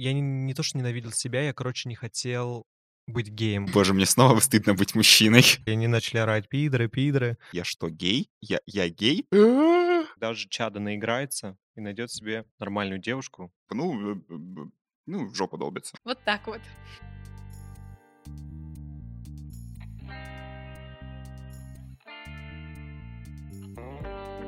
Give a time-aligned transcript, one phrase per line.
[0.00, 2.64] я не, не то, что ненавидел себя, я, короче, не хотел
[3.06, 3.66] быть геем.
[3.66, 5.44] Боже, мне снова стыдно быть мужчиной.
[5.66, 7.36] И они начали орать пидоры, пидоры.
[7.52, 8.30] Я что, гей?
[8.40, 9.26] Я, я гей?
[10.16, 13.52] Даже Чада наиграется и найдет себе нормальную девушку.
[13.70, 14.20] Ну, э,
[15.06, 15.96] ну, в жопу долбится.
[16.04, 16.60] Вот так вот.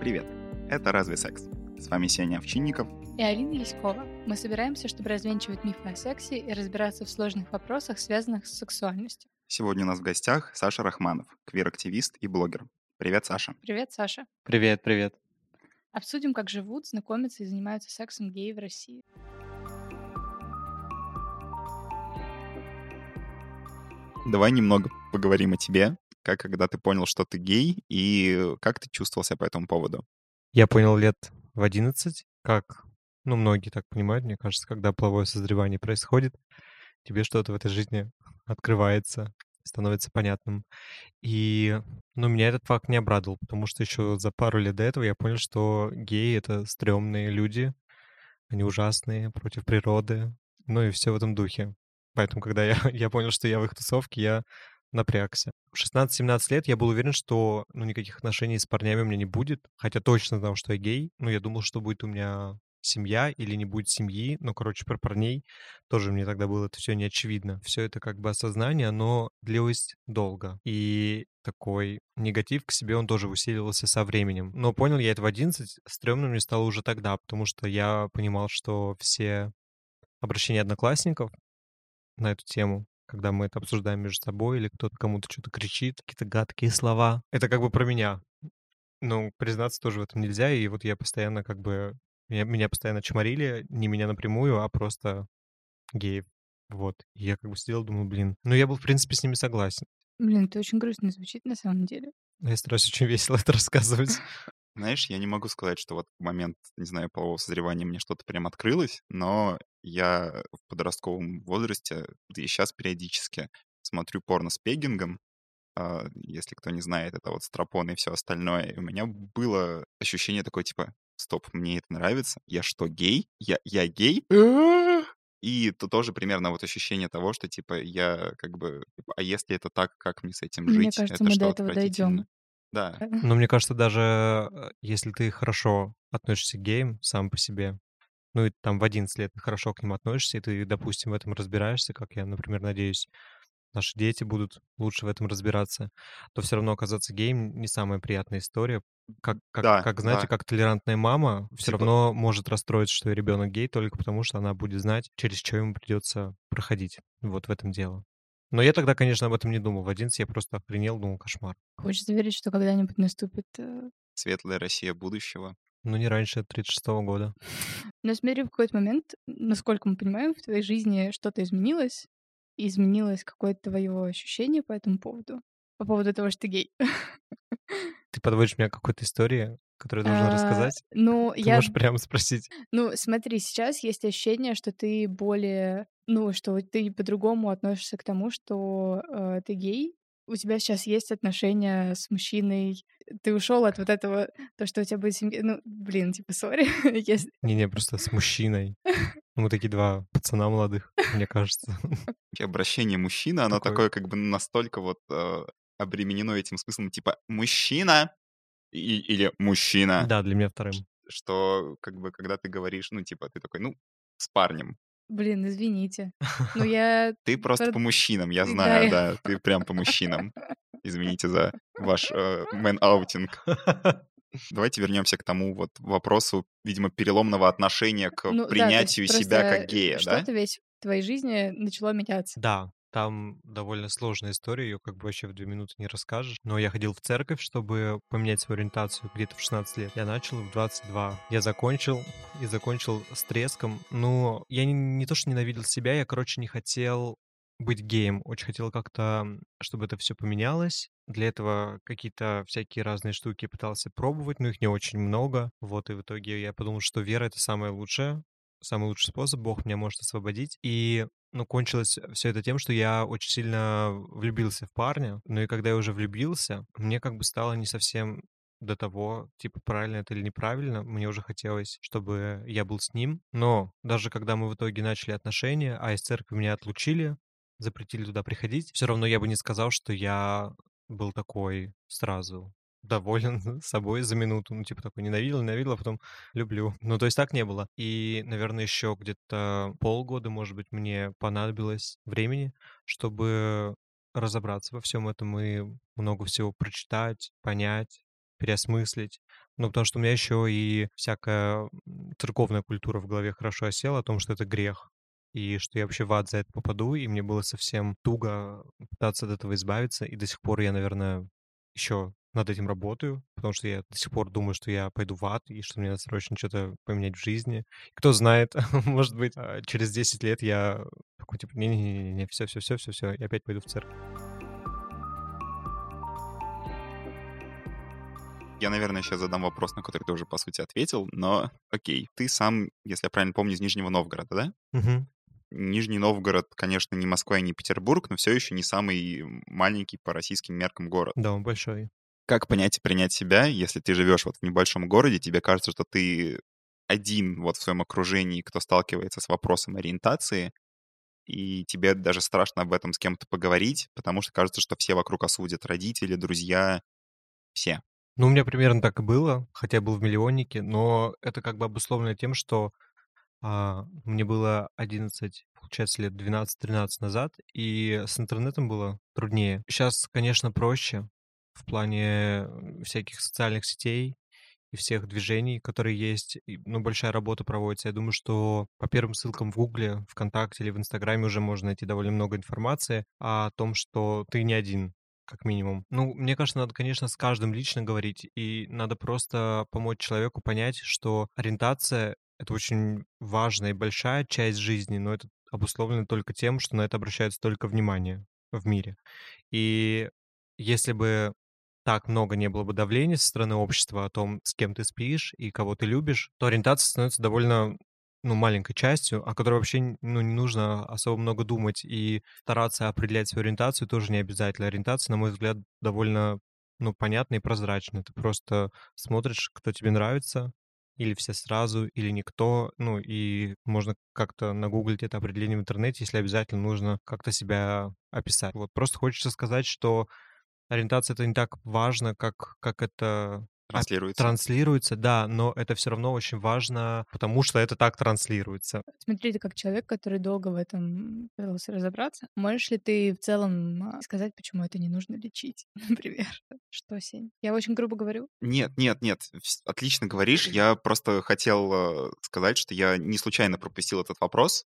[0.00, 0.26] Привет,
[0.68, 1.44] это «Разве секс?»
[1.82, 2.86] С вами Сеня Овчинников
[3.18, 4.06] и Алина Яськова.
[4.28, 9.28] Мы собираемся, чтобы развенчивать мифы о сексе и разбираться в сложных вопросах, связанных с сексуальностью.
[9.48, 12.66] Сегодня у нас в гостях Саша Рахманов, квир-активист и блогер.
[12.98, 13.56] Привет, Саша.
[13.62, 14.26] Привет, Саша.
[14.44, 15.16] Привет, привет.
[15.90, 19.02] Обсудим, как живут, знакомятся и занимаются сексом геи в России.
[24.30, 28.88] Давай немного поговорим о тебе, как когда ты понял, что ты гей, и как ты
[28.88, 30.06] чувствовал себя по этому поводу?
[30.52, 32.84] Я понял лет в 11, как,
[33.24, 36.34] ну, многие так понимают, мне кажется, когда половое созревание происходит,
[37.04, 38.10] тебе что-то в этой жизни
[38.46, 39.32] открывается,
[39.64, 40.64] становится понятным.
[41.20, 41.80] И,
[42.14, 45.14] ну, меня этот факт не обрадовал, потому что еще за пару лет до этого я
[45.14, 47.72] понял, что геи— это стрёмные люди,
[48.48, 50.34] они ужасные, против природы,
[50.66, 51.74] ну и все в этом духе.
[52.14, 54.42] Поэтому, когда я, я понял, что я в их тусовке, я
[54.92, 55.50] напрягся.
[55.72, 59.24] В 16-17 лет я был уверен, что ну, никаких отношений с парнями у меня не
[59.24, 61.10] будет, хотя точно знал, что я гей.
[61.18, 64.36] Ну, я думал, что будет у меня семья или не будет семьи.
[64.40, 65.44] Ну, короче, про парней
[65.88, 67.60] тоже мне тогда было это все не очевидно.
[67.64, 70.58] Все это как бы осознание, но длилось долго.
[70.64, 74.52] И такой негатив к себе, он тоже усиливался со временем.
[74.54, 78.48] Но понял я это в 11, стрёмно мне стало уже тогда, потому что я понимал,
[78.48, 79.52] что все
[80.20, 81.32] обращения одноклассников
[82.16, 86.24] на эту тему, когда мы это обсуждаем между собой, или кто-то кому-то что-то кричит, какие-то
[86.24, 87.22] гадкие слова.
[87.30, 88.22] Это как бы про меня.
[89.02, 91.94] Ну, признаться тоже в этом нельзя, и вот я постоянно как бы...
[92.30, 95.26] Меня, меня постоянно чморили, не меня напрямую, а просто
[95.92, 96.24] геев.
[96.70, 96.96] Вот.
[97.14, 98.36] И я как бы сидел, думал, блин.
[98.44, 99.86] Ну, я был, в принципе, с ними согласен.
[100.18, 102.12] Блин, это очень грустно звучит на самом деле.
[102.40, 104.18] Я стараюсь очень весело это рассказывать.
[104.74, 108.24] Знаешь, я не могу сказать, что вот в момент, не знаю, полового созревания мне что-то
[108.24, 113.48] прям открылось, но я в подростковом возрасте, да и сейчас периодически
[113.82, 115.20] смотрю порно с пегингом,
[115.76, 118.64] а, если кто не знает, это вот стропон и все остальное.
[118.64, 123.28] И у меня было ощущение такое, типа, стоп, мне это нравится, я что, гей?
[123.38, 124.24] Я, я гей?
[125.42, 129.56] И то тоже примерно вот ощущение того, что, типа, я как бы, типа, а если
[129.56, 130.78] это так, как мне с этим жить?
[130.78, 132.26] Мне кажется, это мы что, до этого дойдем.
[132.72, 132.96] Да.
[133.00, 137.78] Но мне кажется, даже э, если ты хорошо относишься к геям сам по себе,
[138.34, 141.14] ну и там в 11 лет ты хорошо к ним относишься, и ты, допустим, в
[141.14, 143.06] этом разбираешься, как я, например, надеюсь,
[143.74, 145.88] наши дети будут лучше в этом разбираться,
[146.34, 148.82] то все равно оказаться геем не самая приятная история.
[149.20, 150.28] Как, как, Да, как знаете, да.
[150.28, 154.54] как толерантная мама все Типа- равно может расстроиться, что ребенок гей, только потому что она
[154.54, 156.98] будет знать, через что ему придется проходить.
[157.20, 158.04] Вот в этом дело.
[158.50, 159.82] Но я тогда, конечно, об этом не думал.
[159.82, 161.56] В 11 я просто охренел, думал, кошмар.
[161.78, 163.46] Хочется верить, что когда-нибудь наступит...
[163.58, 165.56] э, Светлая Россия будущего.
[165.84, 167.34] Но не раньше 36 года.
[168.02, 172.06] Но смотри, в какой-то момент, насколько мы понимаем, в твоей жизни что-то изменилось,
[172.56, 175.40] изменилось какое-то твое ощущение по этому поводу,
[175.78, 176.70] по поводу того, что ты гей.
[178.12, 180.84] Ты подводишь меня к какой-то истории, которую я должен А, рассказать?
[180.92, 181.54] Ну, Ты я...
[181.56, 182.50] можешь прямо спросить.
[182.70, 185.86] Ну, смотри, сейчас есть ощущение, что ты более...
[186.06, 189.94] Ну, что ты по-другому относишься к тому, что э, ты гей.
[190.32, 192.84] У тебя сейчас есть отношения с мужчиной.
[193.22, 195.40] Ты ушел от вот этого, то, что у тебя будет семья.
[195.42, 196.64] Ну, блин, типа, сори.
[197.06, 198.74] если- Не-не, просто с мужчиной.
[199.36, 201.78] Мы такие два пацана молодых, мне кажется.
[202.40, 203.90] Обращение мужчина, оно Такое.
[203.90, 205.44] как бы настолько вот э,
[205.78, 208.14] обременено этим смыслом, типа мужчина
[208.70, 210.72] или мужчина, Да, для меня вторым.
[211.08, 213.74] что как бы когда ты говоришь, ну типа ты такой, ну
[214.16, 214.76] с парнем,
[215.12, 216.12] Блин, извините.
[216.54, 217.14] Ну, я...
[217.24, 220.32] ты просто Про- по мужчинам, я знаю, да, ты прям по мужчинам.
[220.82, 223.44] Извините за ваш э, мини-аутинг.
[224.50, 229.68] Давайте вернемся к тому вот вопросу, видимо, переломного отношения к Ну, да, принятию себя как
[229.68, 230.16] гея, да?
[230.16, 232.40] Что-то весь в твоей жизни начало меняться.
[232.40, 236.36] Да, там довольно сложная история, ее как бы вообще в две минуты не расскажешь.
[236.44, 239.92] Но я ходил в церковь, чтобы поменять свою ориентацию где-то в 16 лет.
[239.94, 241.18] Я начал в 22.
[241.30, 242.02] Я закончил
[242.40, 243.80] и закончил с треском.
[243.90, 247.16] Но я не, не то, что ненавидел себя, я, короче, не хотел
[247.58, 248.22] быть геем.
[248.24, 249.26] Очень хотел как-то,
[249.60, 250.88] чтобы это все поменялось.
[251.06, 255.50] Для этого какие-то всякие разные штуки пытался пробовать, но их не очень много.
[255.60, 258.22] Вот, и в итоге я подумал, что вера— это самое лучшее,
[258.62, 260.58] самый лучший способ, Бог меня может освободить.
[260.62, 265.20] И ну, кончилось все это тем, что я очень сильно влюбился в парня.
[265.24, 268.22] Ну и когда я уже влюбился, мне как бы стало не совсем
[268.60, 270.82] до того, типа, правильно это или неправильно.
[270.82, 273.20] Мне уже хотелось, чтобы я был с ним.
[273.32, 277.16] Но даже когда мы в итоге начали отношения, а из церкви меня отлучили,
[277.58, 280.52] запретили туда приходить, все равно я бы не сказал, что я
[280.88, 282.52] был такой сразу
[282.82, 284.54] доволен собой за минуту.
[284.54, 286.00] Ну, типа такой ненавидел, ненавидел, а потом
[286.34, 286.74] люблю.
[286.80, 287.68] Ну, то есть так не было.
[287.76, 292.52] И, наверное, еще где-то полгода, может быть, мне понадобилось времени,
[292.84, 293.74] чтобы
[294.14, 295.62] разобраться во всем этом и
[295.96, 298.04] много всего прочитать, понять,
[298.38, 299.20] переосмыслить.
[299.56, 301.68] Ну, потому что у меня еще и всякая
[302.18, 304.90] церковная культура в голове хорошо осела о том, что это грех
[305.32, 309.26] и что я вообще в ад за это попаду, и мне было совсем туго пытаться
[309.26, 311.26] от этого избавиться, и до сих пор я, наверное,
[311.74, 315.24] еще над этим работаю, потому что я до сих пор думаю, что я пойду в
[315.24, 317.64] ад, и что мне надо срочно что-то поменять в жизни.
[317.94, 318.54] Кто знает,
[318.86, 320.84] может быть, а, через 10 лет я
[321.18, 323.96] такой, типа, не-не-не, все-все-все-все-все, я опять пойду в церковь.
[328.60, 332.08] Я, наверное, сейчас задам вопрос, на который ты уже, по сути, ответил, но окей.
[332.14, 334.78] Ты сам, если я правильно помню, из Нижнего Новгорода, да?
[334.78, 335.06] Угу.
[335.50, 340.12] Нижний Новгород, конечно, не Москва и не Петербург, но все еще не самый маленький по
[340.12, 341.12] российским меркам город.
[341.16, 341.90] Да, он большой.
[342.32, 345.84] Как понять и принять себя, если ты живешь вот в небольшом городе, тебе кажется, что
[345.84, 346.40] ты
[346.86, 350.54] один вот в своем окружении, кто сталкивается с вопросом ориентации,
[351.26, 355.24] и тебе даже страшно об этом с кем-то поговорить, потому что кажется, что все вокруг
[355.24, 356.80] осудят, родители, друзья,
[357.52, 357.82] все.
[358.16, 361.58] Ну, у меня примерно так и было, хотя я был в миллионнике, но это как
[361.58, 362.72] бы обусловлено тем, что
[363.42, 369.62] а, мне было 11, получается, лет 12-13 назад, и с интернетом было труднее.
[369.68, 371.10] Сейчас, конечно, проще
[371.54, 372.48] в плане
[372.84, 374.16] всяких социальных сетей
[374.72, 376.38] и всех движений, которые есть.
[376.46, 377.88] И, ну, большая работа проводится.
[377.88, 381.84] Я думаю, что по первым ссылкам в Гугле, ВКонтакте или в Инстаграме уже можно найти
[381.84, 384.94] довольно много информации о том, что ты не один
[385.24, 385.84] как минимум.
[385.90, 390.78] Ну, мне кажется, надо, конечно, с каждым лично говорить, и надо просто помочь человеку понять,
[390.82, 396.76] что ориентация это очень важная и большая часть жизни, но это обусловлено только тем, что
[396.76, 398.96] на это обращается столько внимания в мире.
[399.50, 400.10] И
[400.58, 401.34] если бы
[401.84, 405.34] так много не было бы давления со стороны общества о том, с кем ты спишь
[405.36, 407.76] и кого ты любишь, то ориентация становится довольно
[408.22, 411.84] ну, маленькой частью, о которой вообще ну, не нужно особо много думать.
[411.84, 414.68] И стараться определять свою ориентацию тоже не обязательно.
[414.68, 416.38] Ориентация, на мой взгляд, довольно
[416.78, 418.02] ну, понятная и прозрачная.
[418.02, 420.52] Ты просто смотришь, кто тебе нравится,
[420.96, 422.72] или все сразу, или никто.
[422.78, 428.54] Ну, и можно как-то нагуглить это определение в интернете, если обязательно нужно как-то себя описать.
[428.54, 430.06] Вот просто хочется сказать, что
[430.72, 434.22] ориентация это не так важно, как, как это Транслируется.
[434.22, 438.82] Транслируется, да, но это все равно очень важно, потому что это так транслируется.
[438.98, 443.82] Смотри, ты как человек, который долго в этом пытался разобраться, можешь ли ты в целом
[443.82, 446.28] а, сказать, почему это не нужно лечить, например?
[446.70, 447.30] Что, Сень?
[447.40, 448.28] Я очень грубо говорю?
[448.40, 449.22] Нет, нет, нет,
[449.64, 450.48] отлично говоришь.
[450.48, 454.66] Я просто хотел э, сказать, что я не случайно пропустил этот вопрос,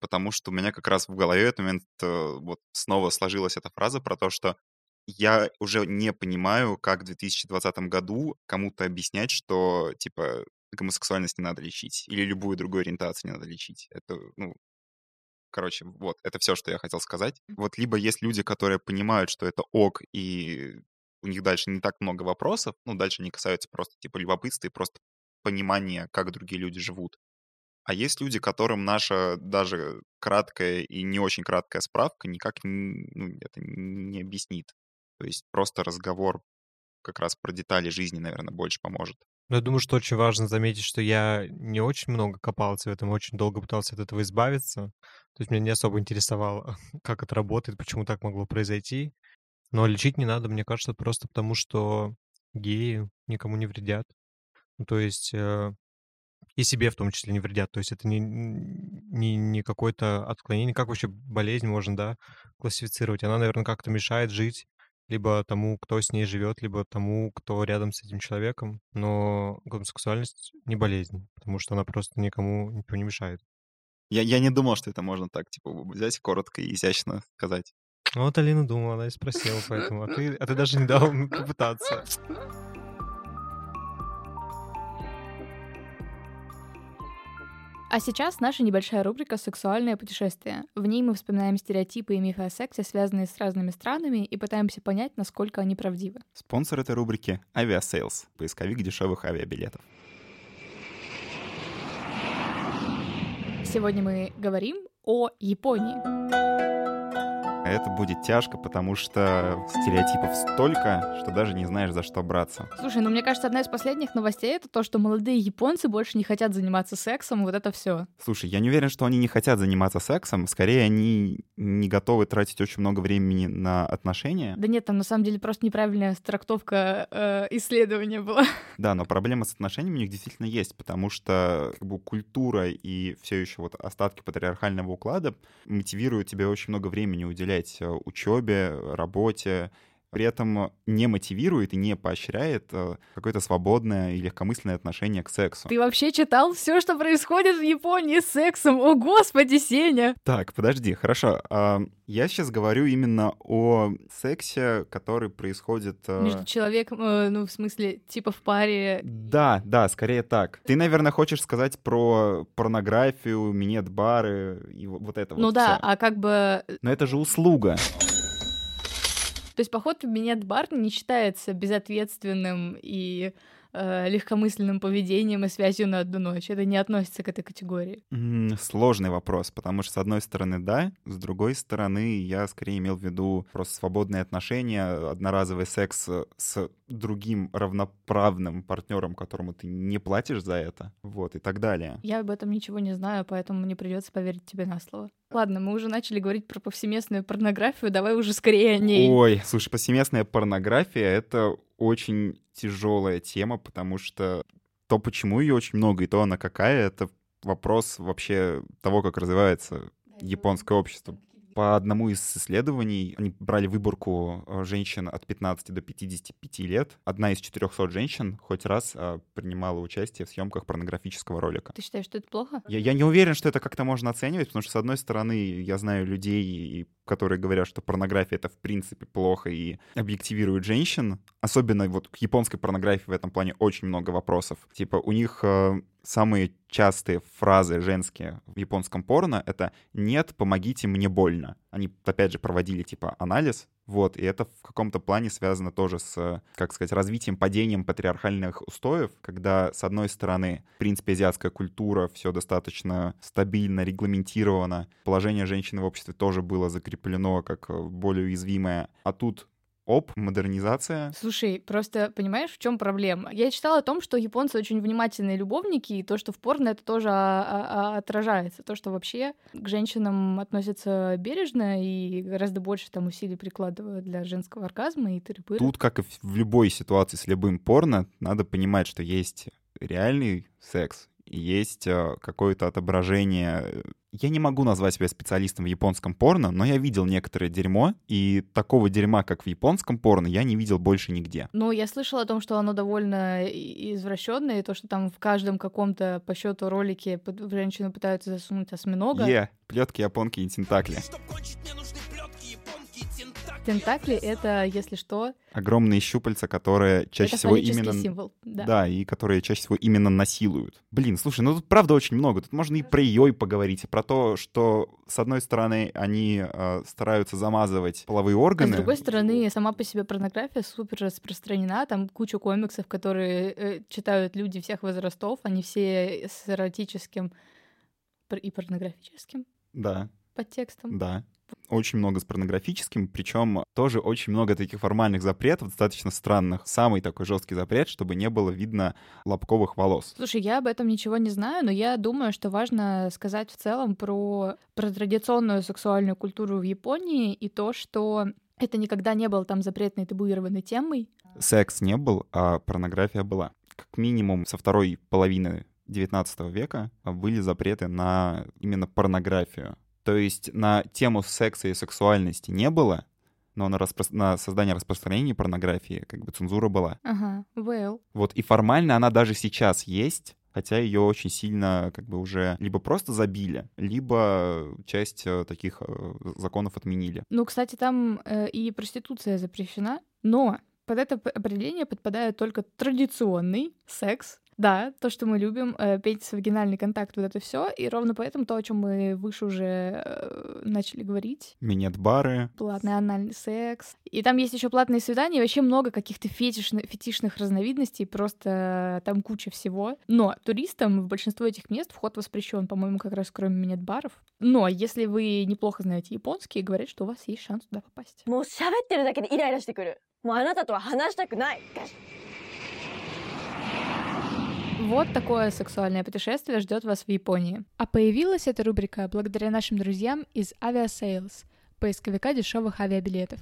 [0.00, 3.56] потому что у меня как раз в голове в этот момент э, вот снова сложилась
[3.56, 4.56] эта фраза про то, что
[5.06, 11.62] я уже не понимаю, как в 2020 году кому-то объяснять, что, типа, гомосексуальность не надо
[11.62, 13.88] лечить или любую другую ориентацию не надо лечить.
[13.90, 14.54] Это, ну,
[15.50, 17.40] короче, вот, это все, что я хотел сказать.
[17.56, 20.74] Вот либо есть люди, которые понимают, что это ок, и
[21.22, 24.70] у них дальше не так много вопросов, ну, дальше не касаются просто, типа, любопытства и
[24.70, 25.00] просто
[25.42, 27.16] понимания, как другие люди живут.
[27.84, 33.60] А есть люди, которым наша даже краткая и не очень краткая справка никак ну, это
[33.60, 34.72] не объяснит.
[35.18, 36.40] То есть просто разговор
[37.02, 39.16] как раз про детали жизни, наверное, больше поможет.
[39.48, 43.10] Но я думаю, что очень важно заметить, что я не очень много копался в этом,
[43.10, 44.90] очень долго пытался от этого избавиться.
[45.34, 49.12] То есть меня не особо интересовало, как это работает, почему так могло произойти.
[49.70, 52.14] Но лечить не надо, мне кажется, просто потому, что
[52.54, 54.06] геи никому не вредят.
[54.78, 55.72] Ну, то есть э,
[56.56, 57.70] и себе в том числе не вредят.
[57.70, 62.16] То есть это не, не, не какое-то отклонение, как вообще болезнь можно, да,
[62.58, 63.22] классифицировать.
[63.22, 64.66] Она, наверное, как-то мешает жить
[65.08, 68.80] либо тому, кто с ней живет, либо тому, кто рядом с этим человеком.
[68.92, 73.40] Но гомосексуальность не болезнь, потому что она просто никому ничего не мешает.
[74.10, 77.72] Я, я не думал, что это можно так, типа, взять коротко и изящно сказать.
[78.14, 80.04] Ну, вот Алина думала, она и спросила, поэтому.
[80.04, 82.04] А ты, а ты даже не дал попытаться.
[87.96, 90.64] А сейчас наша небольшая рубрика «Сексуальное путешествие».
[90.74, 94.82] В ней мы вспоминаем стереотипы и мифы о сексе, связанные с разными странами, и пытаемся
[94.82, 96.20] понять, насколько они правдивы.
[96.34, 99.80] Спонсор этой рубрики— Aviasales, поисковик дешевых авиабилетов.
[103.64, 107.05] Сегодня мы говорим о Японии.
[107.66, 112.68] Это будет тяжко, потому что стереотипов столько, что даже не знаешь, за что браться.
[112.78, 116.24] Слушай, ну мне кажется, одна из последних новостей это то, что молодые японцы больше не
[116.24, 118.06] хотят заниматься сексом, вот это все.
[118.22, 122.60] Слушай, я не уверен, что они не хотят заниматься сексом, скорее они не готовы тратить
[122.60, 124.54] очень много времени на отношения.
[124.56, 128.44] Да нет, там на самом деле просто неправильная трактовка э, исследования была.
[128.78, 133.16] Да, но проблема с отношениями у них действительно есть, потому что как бы, культура и
[133.22, 138.78] все еще вот остатки патриархального уклада мотивируют тебе очень много времени уделять уделять э, учебе,
[138.94, 139.70] работе,
[140.10, 145.68] при этом не мотивирует и не поощряет э, какое-то свободное и легкомысленное отношение к сексу.
[145.68, 148.80] Ты вообще читал все, что происходит в Японии с сексом?
[148.80, 150.14] О, господи, Сеня!
[150.24, 151.40] Так, подожди, хорошо.
[151.50, 155.98] А, я сейчас говорю именно о сексе, который происходит...
[156.06, 156.98] Э, Между человеком,
[157.32, 159.00] ну, в смысле, типа в паре.
[159.02, 160.60] Да, да, скорее так.
[160.64, 165.78] Ты, наверное, хочешь сказать про порнографию, минет-бары и вот это ну вот Ну да, всё.
[165.82, 166.62] а как бы...
[166.82, 167.76] Но это же услуга.
[169.56, 173.32] То есть поход в минет-бар не считается безответственным и
[173.72, 176.50] э, легкомысленным поведением и связью на одну ночь.
[176.50, 178.04] Это не относится к этой категории.
[178.60, 183.02] Сложный вопрос, потому что, с одной стороны, да, с другой стороны, я скорее имел в
[183.02, 190.54] виду просто свободные отношения, одноразовый секс с другим равноправным партнером, которому ты не платишь за
[190.54, 191.98] это, вот, и так далее.
[192.02, 195.10] Я об этом ничего не знаю, поэтому мне придется поверить тебе на слово.
[195.30, 199.10] Ладно, мы уже начали говорить про повсеместную порнографию, давай уже скорее о ней.
[199.10, 204.44] Ой, слушай, повсеместная порнография— это очень тяжелая тема, потому что
[204.86, 207.08] то, почему ее очень много, и то она какая, это
[207.42, 209.90] вопрос вообще того, как развивается
[210.20, 211.18] японское общество.
[211.56, 216.98] По одному из исследований они брали выборку э, женщин от 15 до 55 лет.
[217.06, 221.72] Одна из 400 женщин хоть раз а, принимала участие в съемках порнографического ролика.
[221.72, 222.62] Ты считаешь, что это плохо?
[222.68, 225.78] Я, я не уверен, что это как-то можно оценивать, потому что, с одной стороны, я
[225.78, 231.20] знаю людей, которые говорят, что порнография— это в принципе плохо и объективирует женщин.
[231.40, 234.58] Особенно вот к японской порнографии в этом плане очень много вопросов.
[234.74, 241.08] Типа у них э, самые частые фразы женские в японском порно— это «нет, помогите, мне
[241.08, 241.56] больно».
[241.70, 246.42] Они, опять же, проводили, типа, анализ, вот, и это в каком-то плане связано тоже с,
[246.56, 252.32] как сказать, развитием, падением патриархальных устоев, когда, с одной стороны, в принципе, азиатская культура, все
[252.32, 259.46] достаточно стабильно, регламентировано, положение женщины в обществе тоже было закреплено как более уязвимое, а тут
[259.86, 261.12] оп, модернизация.
[261.18, 263.32] Слушай, просто понимаешь, в чем проблема?
[263.32, 266.84] Я читала о том, что японцы очень внимательные любовники, и то, что в порно это
[266.84, 268.62] тоже а, а, а, отражается.
[268.62, 274.66] То, что вообще к женщинам относятся бережно и гораздо больше там усилий прикладывают для женского
[274.66, 275.58] оргазма и тыры -пыры.
[275.58, 279.48] Тут, как и в любой ситуации с любым порно, надо понимать, что есть
[279.80, 283.84] реальный секс, есть э, какое-то отображение.
[284.12, 288.42] Я не могу назвать себя специалистом в японском порно, но я видел некоторое дерьмо, и
[288.54, 291.48] такого дерьма, как в японском порно, я не видел больше нигде.
[291.52, 295.58] Ну, я слышала о том, что оно довольно извращенное, и то, что там в каждом
[295.58, 299.24] каком-то по счету ролике женщину пытаются засунуть осьминога.
[299.26, 300.96] Е, yeah, плетки, японки и тентакли.
[303.66, 305.34] Тентакли— это, если что...
[305.52, 307.92] Огромные щупальца, которые чаще это всего именно...
[307.92, 308.64] символ, да.
[308.64, 310.82] Да, и которые чаще всего именно насилуют.
[310.92, 312.42] Блин, слушай, ну тут правда очень много.
[312.42, 316.82] Тут можно и про йой поговорить, и про то, что, с одной стороны, они э,
[316.86, 318.70] стараются замазывать половые органы.
[318.70, 321.86] А с другой стороны, сама по себе порнография супер распространена.
[321.86, 325.40] Там куча комиксов, которые э, читают люди всех возрастов.
[325.42, 327.32] Они все с эротическим
[328.30, 330.08] и порнографическим да.
[330.34, 330.98] подтекстом.
[330.98, 331.24] Да
[331.68, 336.62] очень много с порнографическим, причем тоже очень много таких формальных запретов, достаточно странных.
[336.64, 340.14] Самый такой жесткий запрет, чтобы не было видно лобковых волос.
[340.16, 343.96] Слушай, я об этом ничего не знаю, но я думаю, что важно сказать в целом
[343.96, 348.26] про, про традиционную сексуальную культуру в Японии и то, что
[348.58, 351.08] это никогда не было там запретной табуированной темой.
[351.38, 353.52] Секс не был, а порнография была.
[353.74, 359.76] Как минимум со второй половины XIX века были запреты на именно порнографию.
[360.06, 363.06] То есть на тему секса и сексуальности не было,
[363.56, 364.06] но на, распро...
[364.10, 367.00] на создание распространения порнографии как бы цензура была.
[367.02, 368.00] Ага, well.
[368.14, 372.78] Вот и формально она даже сейчас есть, хотя ее очень сильно как бы уже либо
[372.78, 377.24] просто забили, либо часть э, таких э, законов отменили.
[377.28, 384.38] Ну, кстати, там э, и проституция запрещена, но под это определение подпадает только традиционный секс,
[384.61, 388.45] Да, то, что мы любим, э, пенис, вагинальный контакт, вот это все, и ровно поэтому
[388.45, 391.55] то, о чем мы выше уже э, начали говорить.
[391.61, 392.51] Минет-бары.
[392.57, 393.95] Платный анальный секс.
[394.03, 399.23] И там есть еще платные свидания, и вообще много каких-то фетишных, фетишных разновидностей, просто там
[399.23, 399.97] куча всего.
[400.07, 404.11] Но туристам в большинство этих мест вход воспрещен, по-моему, как раз кроме минет-баров.
[404.39, 408.23] Но если вы неплохо знаете японский, говорят, что у вас есть шанс туда попасть.
[408.27, 412.14] もう喋ってるだけでイライラしてくるもうあなたとは話したくないガシ
[414.86, 417.64] Вот такое сексуальное путешествие ждет вас в Японии.
[417.76, 421.44] А появилась эта рубрика благодаря нашим друзьям из Aviasales,
[421.80, 423.40] поисковика дешевых авиабилетов.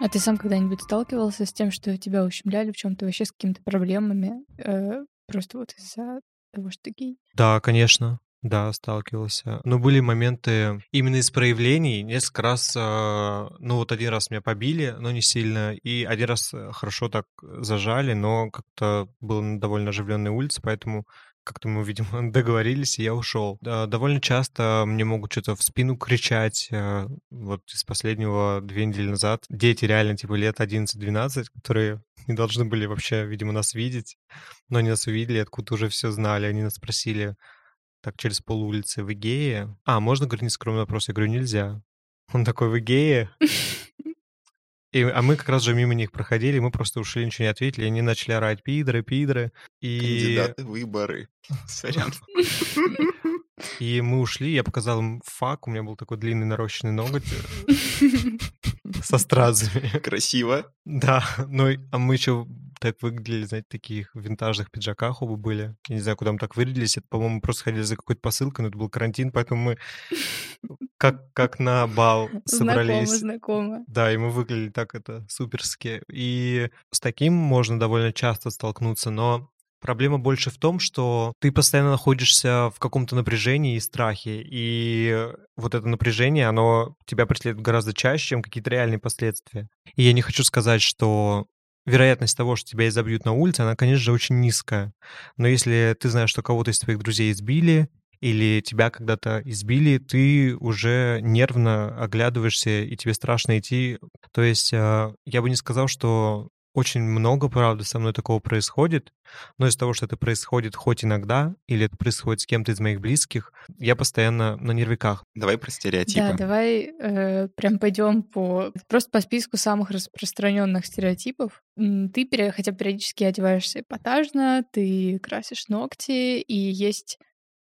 [0.00, 3.62] А ты сам когда-нибудь сталкивался с тем, что тебя ущемляли в чем-то вообще с какими-то
[3.62, 4.44] проблемами?
[4.58, 6.20] э, просто вот из-за
[6.52, 7.18] того, что ты гей?
[7.34, 8.18] Да, конечно.
[8.42, 9.60] Да, сталкивался.
[9.64, 12.02] Но были моменты именно из проявлений.
[12.04, 16.54] Несколько раз, а, ну вот один раз меня побили, но не сильно, и один раз
[16.54, 21.04] э, хорошо так зажали, но как-то было на довольно оживленной улице, поэтому
[21.42, 23.58] как-то мы, видимо, договорились, и я ушел.
[23.60, 26.68] Довольно часто мне могут что-то в спину кричать.
[26.70, 32.66] э, Вот из последнего две недели назад дети реально типа лет 11-12, которые не должны
[32.66, 34.16] были вообще, видимо, нас видеть,
[34.68, 36.46] но они нас увидели, откуда уже все знали.
[36.46, 37.34] Они нас спросили,
[38.00, 39.68] так через пол улицы, вы геи?
[39.84, 41.08] А, можно говорить нескромный вопрос?
[41.08, 41.82] Я говорю, нельзя.
[42.32, 43.28] Он такой, вы геи?
[44.92, 47.84] И, а мы как раз же мимо них проходили, мы просто ушли, ничего не ответили,
[47.84, 49.52] они начали орать пидоры, пидоры.
[49.82, 51.28] И, Кандидаты в выборы.
[51.68, 52.10] Сорян.
[53.78, 57.24] и мы ушли, я показал им фак, у меня был такой длинный нарощенный ноготь
[59.02, 59.98] со стразами.
[59.98, 60.72] Красиво.
[60.84, 62.46] Да, ну, а мы еще
[62.80, 65.74] так выглядели, знаете, таких винтажных пиджаках оба были.
[65.88, 66.96] Я не знаю, куда мы так вырядились.
[66.96, 69.78] Это, по-моему, просто ходили за какой-то посылкой, но это был карантин, поэтому мы
[70.96, 73.10] как, как на бал Знакомо, собрались.
[73.10, 73.84] знакомо.
[73.88, 76.02] Да, и мы выглядели так это суперски.
[76.10, 81.92] И с таким можно довольно часто столкнуться, но проблема больше в том, что ты постоянно
[81.92, 88.28] находишься в каком-то напряжении и страхе, и вот это напряжение, оно тебя преследует гораздо чаще,
[88.28, 89.68] чем какие-то реальные последствия.
[89.96, 91.46] И я не хочу сказать, что
[91.86, 94.92] вероятность того, что тебя изобьют на улице, она, конечно же, очень низкая.
[95.36, 97.88] Но если ты знаешь, что кого-то из твоих друзей избили,
[98.20, 103.98] или тебя когда-то избили, ты уже нервно оглядываешься, и тебе страшно идти.
[104.32, 109.12] То есть э, я бы не сказал, что очень много, правда, со мной такого происходит,
[109.58, 113.00] но из-за того, что это происходит хоть иногда, или это происходит с кем-то из моих
[113.00, 115.24] близких, я постоянно на нервиках.
[115.34, 116.20] Давай про стереотипы.
[116.20, 121.62] Да, давай э, прям пойдем по просто по списку самых распространенных стереотипов.
[121.76, 127.18] Ты хотя периодически одеваешься эпатажно, ты красишь ногти, и есть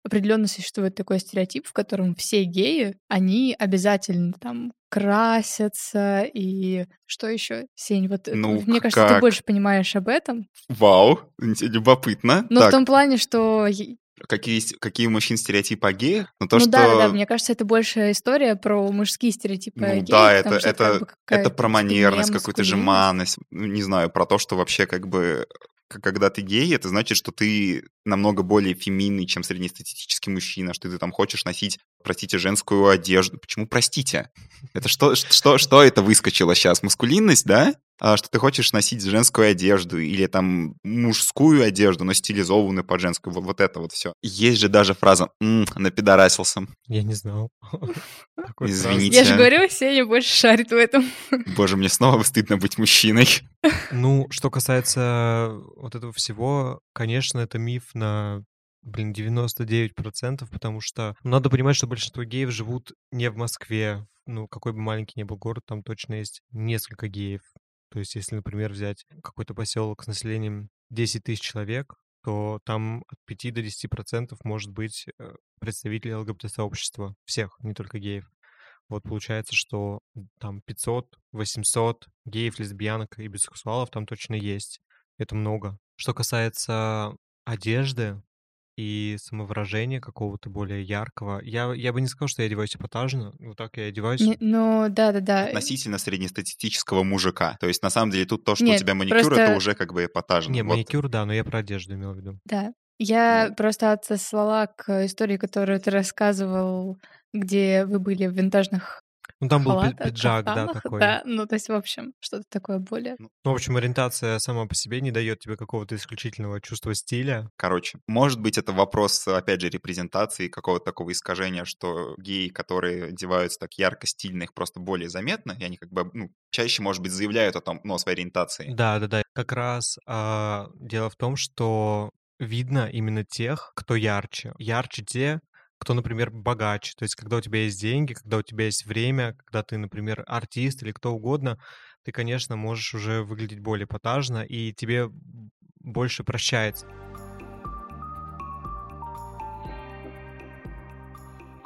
[0.03, 7.67] определенно существует такой стереотип, в котором все геи, они обязательно там красятся и что еще,
[7.75, 9.21] Сень, вот э, Ну, мне кажется, ты как?
[9.21, 10.47] больше понимаешь об этом.
[10.67, 12.45] Вау, любопытно.
[12.49, 13.67] Но в так, том плане, что
[14.27, 16.33] какие, какие у мужчин стереотипы о геях?
[16.39, 16.71] Ну, то, ну что...
[16.71, 20.55] да, да, мне кажется, это больше история про мужские стереотипы о Ну геях, да, это,
[20.55, 23.37] это, как бы это про манерность, какую-то жеманность.
[23.49, 25.47] Ну, Не знаю, про то, что вообще как бы
[25.99, 30.97] когда ты гей, это значит, что ты намного более феминный, чем среднестатистический мужчина, что ты
[30.97, 33.37] там хочешь носить, простите, женскую одежду.
[33.37, 34.29] Почему простите?
[34.73, 36.83] Это что, что, что это выскочило сейчас?
[36.83, 37.75] Маскулинность, да?
[38.03, 43.31] А, что ты хочешь носить женскую одежду или там мужскую одежду, но стилизованную под женскую,
[43.31, 44.13] вот, вот это вот все.
[44.23, 46.65] Есть же даже фраза «М, «напидорасился».
[46.87, 47.51] Я не знал.
[48.59, 49.15] Извините.
[49.15, 51.05] Я же говорю, Сеня больше шарит в этом.
[51.55, 53.27] Боже, мне снова стыдно быть мужчиной.
[53.91, 58.43] Ну, что касается вот этого всего, конечно, это миф на,
[58.81, 59.91] блин, 99%,
[60.51, 64.07] потому что надо понимать, что большинство геев живут не в Москве.
[64.25, 67.41] Ну, какой бы маленький ни был город, там точно есть несколько геев.
[67.91, 73.17] То есть, если, например, взять какой-то поселок с населением 10 тысяч человек, то там от
[73.25, 77.15] 5 до 10% может быть э, представителей ЛГБТ-сообщества.
[77.25, 78.29] Всех, не только геев.
[78.87, 79.99] Вот получается, что
[80.39, 84.81] там 500, 800 геев, лесбиянок и бисексуалов там точно есть.
[85.17, 85.77] Это много.
[85.95, 88.21] Что касается одежды
[88.77, 93.33] и самовыражения какого-то более яркого, я, я бы не сказал, что я одеваюсь эпатажно.
[93.39, 94.21] Вот так я одеваюсь.
[94.21, 95.45] Не- Ну, да-да-да.
[95.47, 97.57] относительно среднестатистического мужика.
[97.59, 99.75] То есть, на самом деле, тут то, что Нет, у тебя маникюр, это просто- уже
[99.75, 100.51] как бы эпатажно.
[100.53, 100.69] Не, Вот.
[100.75, 102.39] маникюр, да, но я про одежду имел в виду.
[102.45, 102.71] Да.
[102.99, 106.97] Я просто отослала к истории, которую ты рассказывал,
[107.33, 109.00] где вы были в винтажных
[109.41, 110.99] Ну, там был халатах, пиджак, да, такой.
[110.99, 113.15] да, ну, то есть, в общем, что-то такое более...
[113.17, 117.49] Ну, Ну, в общем, ориентация сама по себе не дает тебе какого-то исключительного чувства стиля.
[117.57, 123.59] Короче, может быть, это вопрос, опять же, репрезентации, какого-то такого искажения, что геи, которые одеваются
[123.59, 127.11] так ярко, стильно, их просто более заметно, и они как бы, ну, чаще, может быть,
[127.11, 128.71] заявляют о том, ну, о своей ориентации.
[128.71, 129.23] Да, да, да.
[129.33, 134.53] Как раз а, дело в том, что видно именно тех, кто ярче.
[134.57, 135.39] Ярче те,
[135.81, 136.93] кто, например, богаче.
[136.95, 140.23] То есть, когда у тебя есть деньги, когда у тебя есть время, когда ты, например,
[140.27, 141.57] артист или кто угодно,
[142.03, 145.09] ты, конечно, можешь уже выглядеть более эпатажно, и тебе
[145.79, 146.85] больше прощается.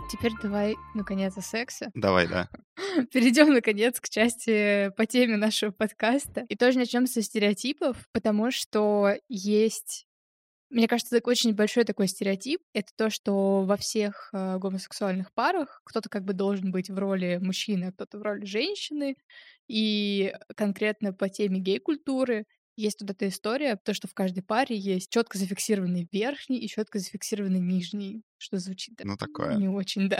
[0.10, 1.90] Теперь давай, наконец, о сексе.
[1.94, 2.48] Давай, да.
[3.12, 6.46] Перейдем, наконец, к части по теме нашего подкаста.
[6.48, 10.08] И тоже начнем со стереотипов, потому что есть
[10.70, 12.62] мне кажется, это очень большой такой стереотип.
[12.74, 17.40] Это то, что во всех э, гомосексуальных парах кто-то как бы должен быть в роли
[17.42, 19.16] мужчины, а кто-то в роли женщины.
[19.68, 22.46] И конкретно по теме гей-культуры
[22.78, 27.00] есть вот эта история, то, что в каждой паре есть четко зафиксированный верхний и четко
[27.00, 29.56] зафиксированный нижний, что звучит Ну, такое.
[29.56, 30.20] не очень, да.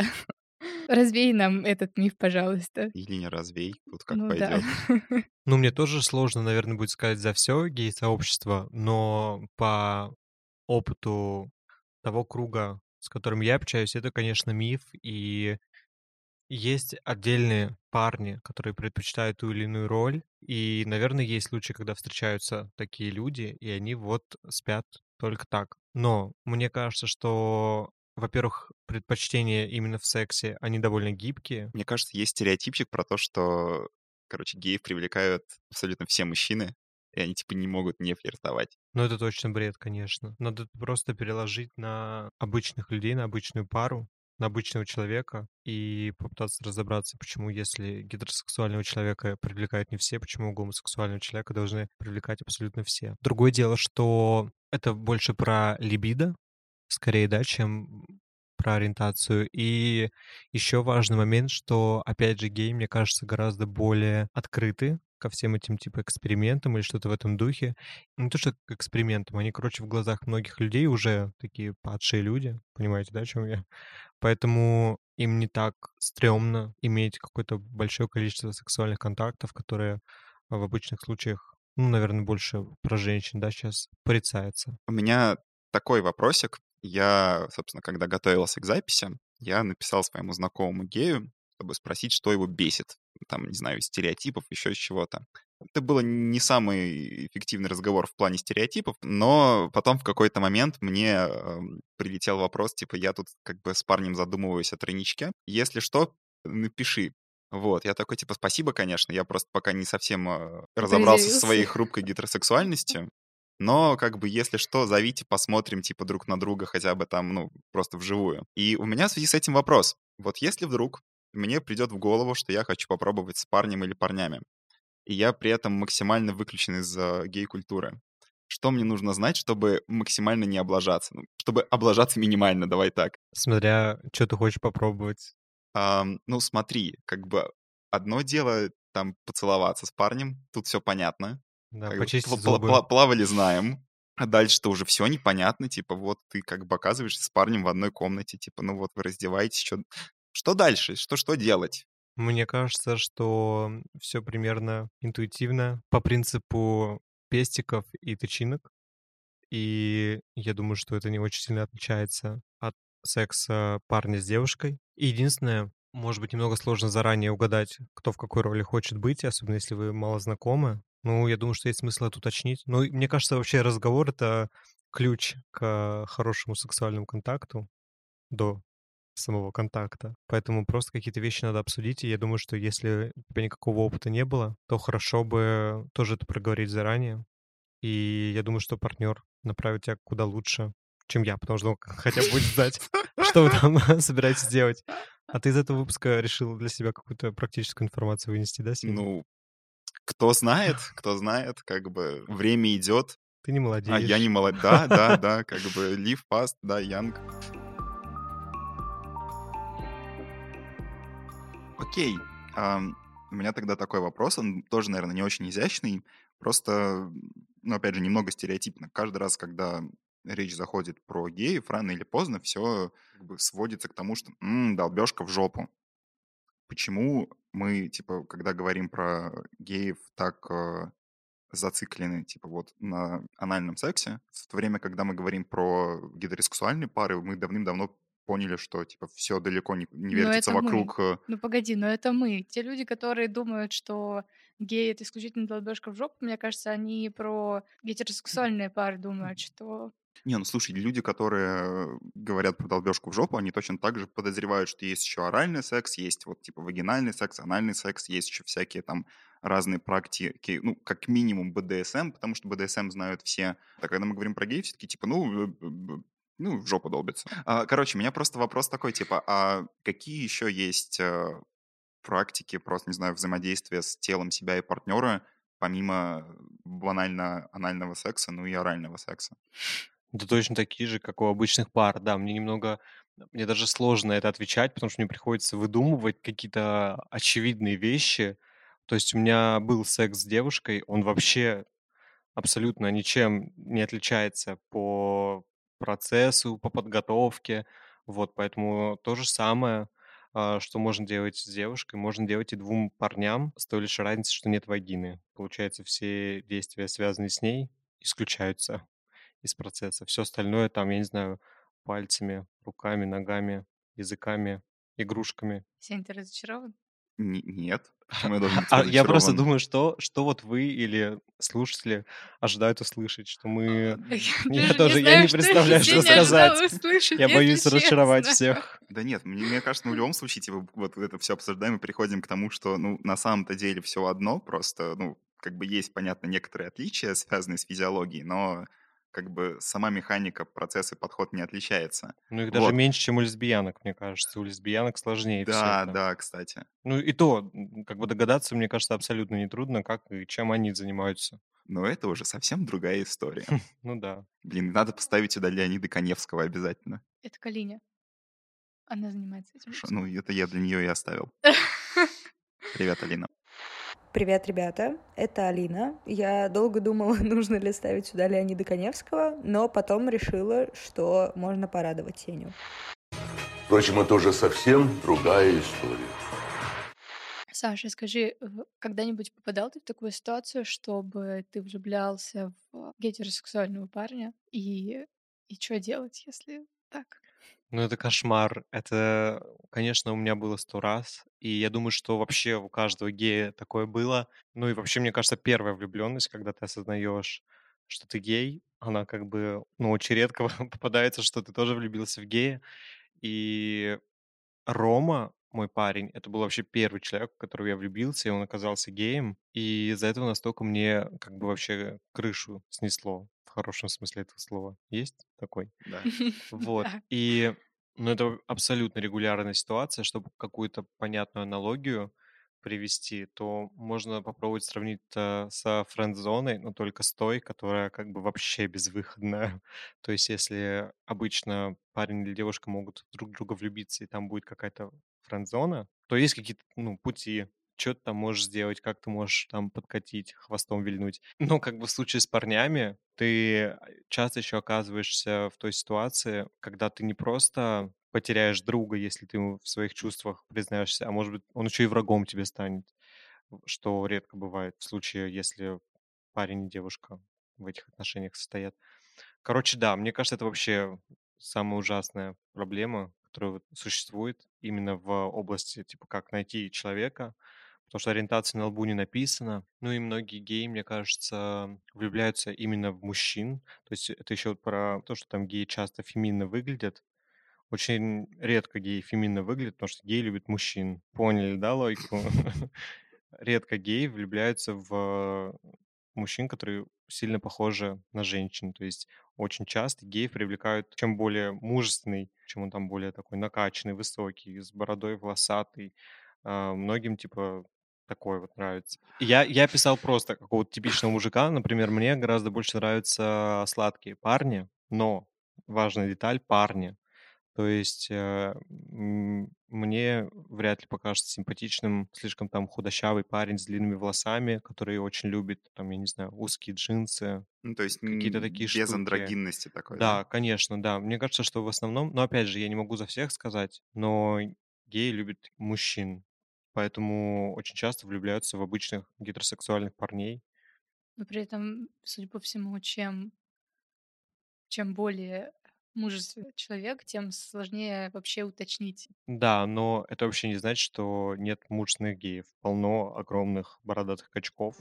[0.88, 2.90] Развей нам этот миф, пожалуйста.
[2.94, 4.62] Или не развей, тут как ну пойдет.
[4.88, 5.02] да.
[5.46, 10.16] Ну, мне тоже сложно, наверное, будет сказать за все гей-сообщество, но по
[10.68, 11.52] опыту
[12.04, 15.58] того круга, с которым я общаюсь, это, конечно, миф, и
[16.50, 22.70] есть отдельные парни, которые предпочитают ту или иную роль, и, наверное, есть случаи, когда встречаются
[22.76, 24.86] такие люди, и они вот спят
[25.18, 25.78] только так.
[25.94, 31.72] Но мне кажется, что, во-первых, предпочтения именно в сексе, они довольно гибкие.
[31.74, 33.88] Мне кажется, есть стереотипчик про то, что,
[34.28, 36.76] короче, геев привлекают абсолютно все мужчины,
[37.16, 38.78] и они типа не могут не флиртовать.
[38.94, 40.36] Ну, это точно бред, конечно.
[40.40, 47.18] Надо просто переложить на обычных людей, на обычную пару, на обычного человека и попытаться разобраться,
[47.18, 53.16] почему, если гетеросексуального человека привлекают не все, почему гомосексуального человека должны привлекать абсолютно все.
[53.22, 56.36] Другое дело, что это больше про либидо,
[56.88, 58.06] скорее, да, чем
[58.58, 59.48] про ориентацию.
[59.54, 60.10] И
[60.52, 65.78] еще важный момент, что, опять же, геи, мне кажется, гораздо более открыты ко всем этим
[65.78, 67.76] типа экспериментам или что-то в этом духе.
[68.18, 72.60] Не то, что к экспериментам, они, короче, в глазах многих людей уже такие падшие люди,
[72.74, 73.64] понимаете, да, о чем я?
[74.20, 80.00] Поэтому им не так стрёмно иметь какое-то большое количество сексуальных контактов, которые
[80.50, 84.78] в обычных случаях, ну, наверное, больше про женщин, да, сейчас порицается.
[84.88, 85.38] У меня
[85.72, 86.60] такой вопросик.
[86.82, 92.48] Я, собственно, когда готовился к записи, я написал своему знакомому гею, чтобы спросить, что его
[92.48, 92.98] бесит.
[93.28, 95.26] Там, не знаю, стереотипов, еще из чего-то.
[95.60, 101.14] Это было не самый эффективный разговор в плане стереотипов, но потом в какой-то момент мне
[101.14, 101.60] э,
[101.98, 105.32] прилетел вопрос, типа, я тут как бы с парнем задумываюсь о тройничке.
[105.48, 106.14] Если что,
[106.44, 107.14] напиши.
[107.52, 111.64] Вот, я такой, типа, спасибо, конечно, я просто пока не совсем э, разобрался со своей
[111.64, 113.10] хрупкой гетеросексуальностью,
[113.60, 117.52] но, как бы, если что, зовите, посмотрим, типа, друг на друга хотя бы там, ну,
[117.72, 118.46] просто вживую.
[118.56, 119.96] И у меня в связи с этим вопрос.
[120.18, 121.02] Вот если вдруг
[121.36, 124.42] мне придет в голову, что я хочу попробовать с парнем или парнями,
[125.06, 126.96] и я при этом максимально выключен из
[127.30, 128.00] гей-культуры,
[128.48, 131.16] что мне нужно знать, чтобы максимально не облажаться?
[131.16, 133.14] Ну, чтобы облажаться минимально, давай так.
[133.34, 135.36] Смотря, что ты хочешь попробовать.
[135.74, 137.50] Ам, ну, смотри, как бы
[137.92, 141.42] одно дело там поцеловаться с парнем, тут все понятно.
[141.72, 142.70] Да, Как бы почистить пла- зубы.
[142.70, 143.86] пла- плавали, знаем.
[144.18, 147.92] А дальше-то уже все непонятно, типа вот ты как бы оказываешься с парнем в одной
[147.92, 149.80] комнате, типа ну вот вы раздеваетесь, что,
[150.36, 151.86] что дальше, что что делать?
[152.18, 153.72] Мне кажется, что
[154.02, 158.70] все примерно интуитивно, по принципу пестиков и тычинок.
[159.50, 164.78] И я думаю, что это не очень сильно отличается от секса парня с девушкой.
[164.98, 169.56] И единственное, может быть, немного сложно заранее угадать, кто в какой роли хочет быть, особенно
[169.56, 170.82] если вы мало знакомы.
[171.04, 172.62] Ну, я думаю, что есть смысл это уточнить.
[172.66, 174.50] Ну, мне кажется, вообще разговор— это
[174.92, 177.70] ключ к хорошему сексуальному контакту
[178.30, 178.62] до
[179.16, 180.16] самого контакта.
[180.28, 182.04] Поэтому просто какие-то вещи надо обсудить.
[182.04, 186.16] И я думаю, что если у тебя никакого опыта не было, то хорошо бы тоже
[186.16, 187.24] это проговорить заранее.
[187.82, 190.74] И я думаю, что партнер направит тебя куда лучше,
[191.08, 192.82] чем я, потому что он хотя бы будет знать,
[193.30, 194.84] что вы там собираетесь делать.
[195.28, 198.94] А ты из этого выпуска решил для себя какую-то практическую информацию вынести, да, Сеня?
[198.94, 199.24] Ну,
[200.06, 204.08] кто знает, кто знает, как бы время идет, Ты не а молодеешь.
[204.08, 204.56] я не молод.
[204.62, 207.14] Да, да, да, как бы live fast, да, young.
[211.96, 212.18] Окей,
[212.58, 216.04] у меня тогда такой вопрос, он тоже, наверное, не очень изящный,
[216.40, 217.10] просто,
[217.62, 218.90] ну, опять же, немного стереотипно.
[218.90, 219.82] Каждый раз, когда
[220.26, 224.76] речь заходит про геев, рано или поздно все как бы сводится к тому, что «М,
[224.76, 225.70] долбежка в жопу.
[226.68, 230.92] Почему мы, типа, когда говорим про геев, так э,
[231.54, 237.22] зациклены, типа, вот на анальном сексе, в то время, когда мы говорим про гетеросексуальные пары,
[237.22, 240.64] мы давным-давно поняли, что, типа, все далеко не, не вертится это мы.
[240.64, 241.00] вокруг...
[241.00, 242.42] э, Ну погоди, но это мы.
[242.44, 244.24] Те люди, которые думают, что
[244.60, 249.92] гей— это исключительно долбежка в жопу, мне кажется, они про гетеросексуальные пары думают, что...
[250.24, 254.70] Не, ну слушай, люди, которые говорят про долбежку в жопу, они точно так же подозревают,
[254.70, 258.82] что есть еще оральный секс, есть вот типа вагинальный секс, анальный секс, есть еще всякие
[258.82, 259.06] там
[259.42, 263.58] разные практики, ну, как минимум БДСМ, потому что БДСМ знают все.
[263.80, 266.02] Так, когда мы говорим про гей, все-таки типа, ну, э,
[266.38, 267.30] ну, в жопу долбится.
[267.46, 271.42] А, короче, у меня просто вопрос такой, типа, а какие еще есть э,
[272.02, 275.26] практики, просто, не знаю, взаимодействия с телом себя и партнера,
[275.60, 276.28] помимо
[276.64, 279.36] банально анального секса, ну и орального секса?
[280.12, 282.00] Да точно такие же, как у обычных пар.
[282.00, 282.80] Да, мне немного,
[283.32, 288.38] мне даже сложно это отвечать, потому что мне приходится выдумывать какие-то очевидные вещи.
[288.86, 291.66] То есть у меня был секс с девушкой, он вообще
[292.34, 295.44] абсолютно ничем не отличается по
[295.78, 297.66] процессу, по подготовке.
[298.06, 299.90] Вот, поэтому то же самое,
[300.34, 304.34] а, что можно делать с девушкой, можно делать и двум парням, с той лишь разницей,
[304.34, 305.22] что нет вагины.
[305.34, 308.88] Получается, все действия, связанные с ней, исключаются
[309.42, 310.06] из процесса.
[310.06, 311.42] Все остальное там, я не знаю,
[311.84, 314.62] пальцами, руками, ногами, языками,
[314.98, 315.66] игрушками.
[315.80, 316.76] Сень, ты разочарован?
[317.18, 317.94] Н- нет.
[318.08, 322.06] Почему я должен А я просто думаю, что, что вот вы или слушатели
[322.40, 323.98] ожидают услышать, что мы...
[324.46, 326.72] Я тоже, я не представляю, что сказать.
[327.12, 328.80] Я боюсь разочаровать всех.
[328.90, 331.80] Да нет, мне, мне кажется, ну, в любом случае, типа, вот это все обсуждаем и
[331.80, 335.94] приходим к тому, что, ну, на самом-то деле все одно, просто, ну, как бы есть,
[335.94, 338.66] понятно, некоторые отличия, связанные с физиологией, но
[339.16, 342.16] как бы сама механика, процесс и подход не отличается.
[342.30, 342.74] Ну, их даже Вот.
[342.74, 344.38] меньше, чем у лесбиянок, мне кажется.
[344.42, 345.92] У лесбиянок сложнее Да, это.
[345.94, 346.66] да, кстати.
[346.84, 347.50] Ну, и то,
[347.88, 351.40] как бы догадаться, мне кажется, абсолютно нетрудно, как и чем они занимаются.
[351.66, 353.46] Но это уже совсем другая история.
[353.84, 354.26] Ну да.
[354.44, 357.02] Блин, надо поставить сюда Леонида Коневского обязательно.
[357.24, 357.80] Это Калиня.
[358.86, 359.72] Она занимается этим.
[359.92, 361.32] Ну это я для нее и оставил.
[362.74, 363.28] Привет, Алина.
[364.16, 366.00] Привет, ребята, это Алина.
[366.06, 372.20] Я долго думала, нужно ли ставить сюда Леонида Коневского, но потом решила, что можно порадовать
[372.20, 372.54] Сеню.
[373.66, 376.08] Впрочем, это уже совсем другая история.
[377.52, 384.32] Саша, скажи, в- когда-нибудь попадал ты в такую ситуацию, чтобы ты влюблялся в гетеросексуального парня?
[384.50, 385.08] И,
[385.50, 387.20] и что делать, если так?
[387.72, 388.64] Ну, это кошмар.
[388.72, 391.24] Это, конечно, у меня было сто раз.
[391.40, 394.28] И я думаю, что вообще у каждого гея такое было.
[394.54, 397.44] Ну и вообще, мне кажется, первая влюбленность, когда ты осознаешь,
[397.88, 402.26] что ты гей, она как бы, ну, очень редко попадается, что ты тоже влюбился в
[402.26, 402.62] гея.
[403.22, 404.00] И
[404.66, 408.92] Рома, мой парень, это был вообще первый человек, в которого я влюбился, и он оказался
[408.92, 409.38] геем.
[409.54, 414.78] И из-за этого настолько мне как бы вообще крышу снесло, в хорошем смысле этого слова.
[414.90, 415.72] Есть такой?
[415.86, 416.02] Да.
[416.52, 416.88] Вот.
[417.10, 417.56] И,
[417.98, 422.14] ну, это абсолютно регулярная ситуация, чтобы какую-то понятную аналогию
[422.66, 428.22] привести, то можно попробовать сравнить это со френд-зоной, но только с той, которая как бы
[428.24, 429.62] вообще безвыходная.
[430.02, 434.46] То есть если обычно парень или девушка могут друг в друга влюбиться, и там будет
[434.46, 434.90] какая-то
[435.22, 437.46] френд-зона, то есть какие-то, ну, пути,
[437.78, 441.22] что ты там можешь сделать, как ты можешь там подкатить, хвостом вильнуть.
[441.40, 443.78] Но как бы в случае с парнями ты
[444.10, 449.60] часто еще оказываешься в той ситуации, когда ты не просто потеряешь друга, если ты ему
[449.62, 452.86] в своих чувствах признаешься, а может быть, он еще и врагом тебе станет,
[453.66, 455.80] что редко бывает в случае, если
[456.34, 457.20] парень и девушка
[457.58, 458.76] в этих отношениях состоят.
[459.42, 460.98] Короче, да, мне кажется, это вообще
[461.38, 467.36] самая ужасная проблема, которая существует именно в области, типа, как найти человека,
[467.86, 469.66] потому что ориентация на лбу не написана.
[469.82, 473.60] Ну и многие геи, мне кажется, влюбляются именно в мужчин.
[473.86, 477.04] То есть это еще про то, что там геи часто феминно выглядят.
[477.72, 481.02] Очень редко геи феминно выглядят, потому что геи любят мужчин.
[481.14, 482.20] Поняли, да, логику?
[483.40, 485.58] Редко геи влюбляются в
[486.16, 488.74] мужчин, которые сильно похожи на женщин.
[488.74, 493.94] То есть очень часто геев привлекают, чем более мужественный, чем он там более такой накачанный,
[493.94, 495.94] высокий, с бородой волосатый.
[496.44, 497.66] А, Многим, типа,
[498.08, 499.00] такой вот нравится.
[499.20, 501.50] Я, я писал просто какого-то типичного мужика.
[501.50, 505.28] Например, мне гораздо больше нравятся сладкие парни, но
[505.68, 506.96] важная деталь– парни.
[507.56, 514.60] То есть э, мне вряд ли покажется симпатичным слишком там худощавый парень с длинными волосами,
[514.64, 518.90] который очень любит, там, я не знаю, узкие джинсы, Ну, то есть какие-то такие без
[518.90, 518.94] штуки.
[518.94, 520.20] андрогинности такой, да?
[520.20, 521.00] Да, конечно, да.
[521.00, 524.40] Мне кажется, что в основном, но опять же, я не могу за всех сказать, но
[524.88, 526.24] геи любят мужчин.
[526.76, 530.44] Поэтому очень часто влюбляются в обычных гетеросексуальных парней.
[531.16, 533.32] Но при этом, судя по всему, чем
[534.68, 535.54] чем более
[535.94, 539.08] мужественный человек, тем сложнее вообще уточнить.
[539.26, 542.46] Да, но это вообще не значит, что нет мужественных геев.
[542.60, 544.76] Полно огромных бородатых качков.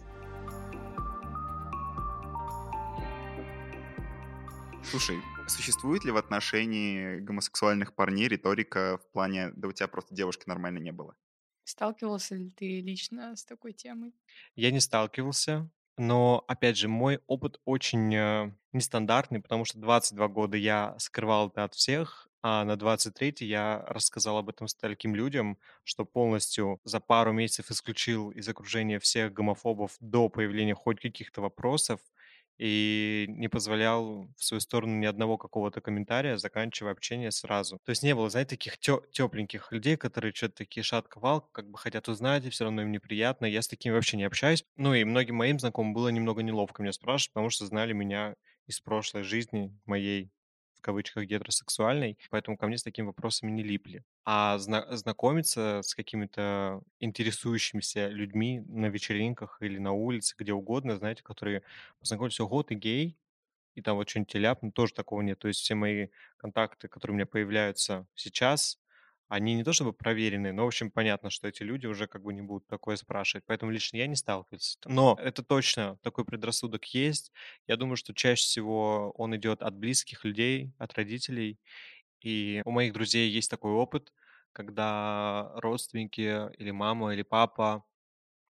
[4.90, 10.48] Слушай, существует ли в отношении гомосексуальных парней риторика в плане «да у тебя просто девушки
[10.48, 11.14] нормально не было»?
[11.64, 14.14] Сталкивался ли ты лично с такой темой?
[14.56, 20.56] Я не сталкивался, но, опять же, мой опыт очень э, нестандартный, потому что 22 года
[20.56, 26.04] я скрывал это от всех, а на 23 я рассказал об этом стольким людям, что
[26.04, 32.00] полностью за пару месяцев исключил из окружения всех гомофобов до появления хоть каких-то вопросов
[32.58, 37.78] и не позволял в свою сторону ни одного какого-то комментария, заканчивая общение сразу.
[37.84, 42.08] То есть не было, знаете, таких тепленьких людей, которые что-то такие шатковал, как бы хотят
[42.08, 43.46] узнать, и все равно им неприятно.
[43.46, 44.64] Я с такими вообще не общаюсь.
[44.76, 48.34] Ну и многим моим знакомым было немного неловко меня спрашивать, потому что знали меня
[48.66, 50.30] из прошлой жизни моей
[50.84, 54.04] кавычках гетеросексуальной, поэтому ко мне с такими вопросами не липли.
[54.24, 61.22] А зна- знакомиться с какими-то интересующимися людьми на вечеринках или на улице, где угодно, знаете,
[61.22, 61.62] которые
[62.00, 63.18] познакомились, ого, ты гей,
[63.74, 65.38] и там вот что-нибудь ляпнут, тоже такого нет.
[65.40, 68.78] То есть все мои контакты, которые у меня появляются сейчас,
[69.28, 72.32] они не то чтобы проверенные, но, в общем, понятно, что эти люди уже как бы
[72.32, 73.44] не будут такое спрашивать.
[73.46, 74.78] Поэтому лично я не сталкивался.
[74.86, 77.32] Но это точно такой предрассудок есть.
[77.66, 81.58] Я думаю, что чаще всего он идет от близких людей, от родителей.
[82.22, 84.12] И у моих друзей есть такой опыт,
[84.52, 87.84] когда родственники или мама, или папа,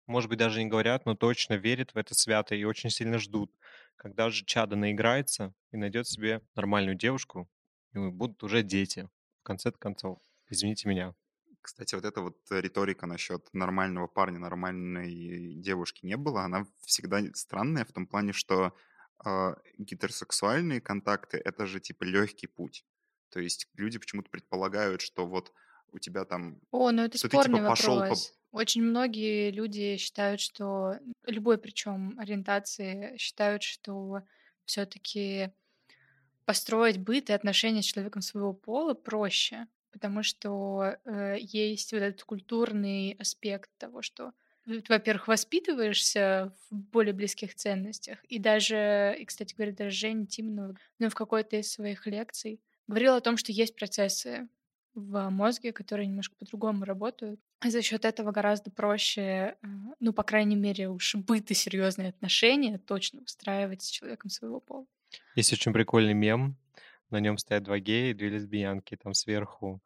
[0.07, 3.53] может быть, даже не говорят, но точно верят в это свято и очень сильно ждут,
[3.97, 7.49] когда же чадо наиграется и найдет себе нормальную девушку,
[7.95, 9.09] и будут уже дети,
[9.41, 10.19] в конце концов.
[10.48, 11.14] Извините меня.
[11.61, 16.42] Кстати, вот эта вот риторика насчет нормального парня, нормальной девушки не было.
[16.42, 18.76] Она всегда странная в том плане, что
[19.24, 22.85] э, гетеросексуальные контакты— это же типа легкий путь.
[23.30, 25.52] То есть люди почему-то предполагают, что вот
[25.90, 26.61] у тебя там...
[26.70, 28.35] О, ну это что спорный ты, типа, пошел вопрос.
[28.50, 28.59] По...
[28.59, 34.22] Очень многие люди считают, что любой причем ориентации считают, что
[34.66, 35.50] все-таки
[36.44, 42.24] построить быт и отношения с человеком своего пола проще, потому что э, есть вот этот
[42.24, 44.33] культурный аспект того, что
[44.88, 48.18] во-первых, воспитываешься в более близких ценностях.
[48.24, 53.18] И даже, и, кстати говоря, даже Женя Тимонова, ну, в какой-то из своих лекций говорила
[53.18, 54.48] о том, что есть процессы
[54.94, 57.40] в мозге, которые немножко по-другому работают.
[57.64, 59.57] И за счет этого гораздо проще, э,
[60.00, 64.87] ну, по крайней мере, уж быт и серьезные отношения точно устраивать с человеком своего пола.
[65.37, 66.57] Есть очень прикольный мем,
[67.11, 68.97] на нем стоят два гея и две лесбиянки.
[68.97, 69.81] Там сверху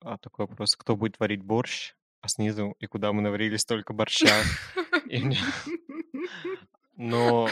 [0.00, 4.42] а, такой вопрос, кто будет варить борщ, а снизу, и куда мы наварили столько борща.
[6.96, 7.48] Но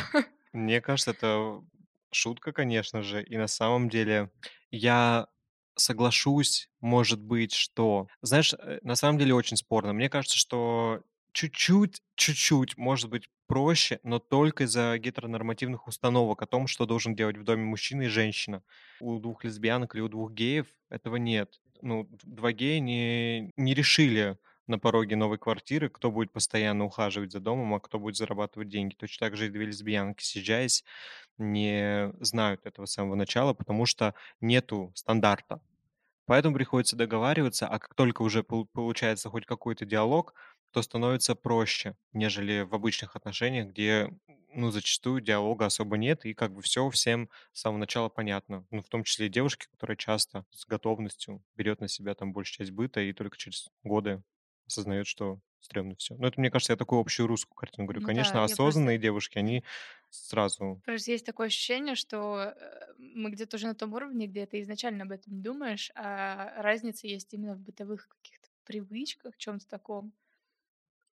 [0.52, 1.62] мне кажется, это
[2.10, 4.30] шутка, конечно же, и на самом деле
[4.70, 5.28] я
[5.76, 8.08] соглашусь, может быть, что...
[8.20, 9.92] Знаешь, э, на самом деле очень спорно.
[9.92, 11.02] Мне кажется, что
[11.32, 17.36] чуть-чуть, чуть-чуть, может быть, проще, но только из-за гетеронормативных установок о том, что должен делать
[17.36, 18.62] в доме мужчина и женщина.
[18.98, 21.60] У двух лесбиянок или у двух геев этого нет.
[21.82, 24.38] Ну, два гея не, не решили
[24.68, 28.94] на пороге новой квартиры, кто будет постоянно ухаживать за домом, а кто будет зарабатывать деньги.
[28.94, 30.82] Точно так же и две лесбиянки, съезжаясь,
[31.36, 35.60] не знают этого с самого начала, потому что нету стандарта.
[36.24, 40.32] Поэтому приходится договариваться, а как только уже получается хоть какой-то диалог,
[40.72, 44.10] то становится проще, нежели в обычных отношениях, где,
[44.54, 48.66] ну, зачастую диалога особо нет, и как бы все всем с самого начала понятно.
[48.70, 52.56] Ну, в том числе и девушки, которые часто с готовностью берет на себя там большую
[52.58, 54.22] часть быта и только через годы
[54.66, 56.16] осознает, что стрёмно все.
[56.16, 58.00] Но это, мне кажется, я такую общую русскую картину говорю.
[58.00, 59.02] Ну Конечно, да, осознанные просто...
[59.02, 59.64] девушки, они
[60.10, 60.82] сразу...
[60.84, 65.04] Просто есть такое ощущение, что э, мы где-то уже на том уровне, где ты изначально
[65.04, 70.12] об этом думаешь, а разница есть именно в бытовых каких-то привычках, чем-то таком.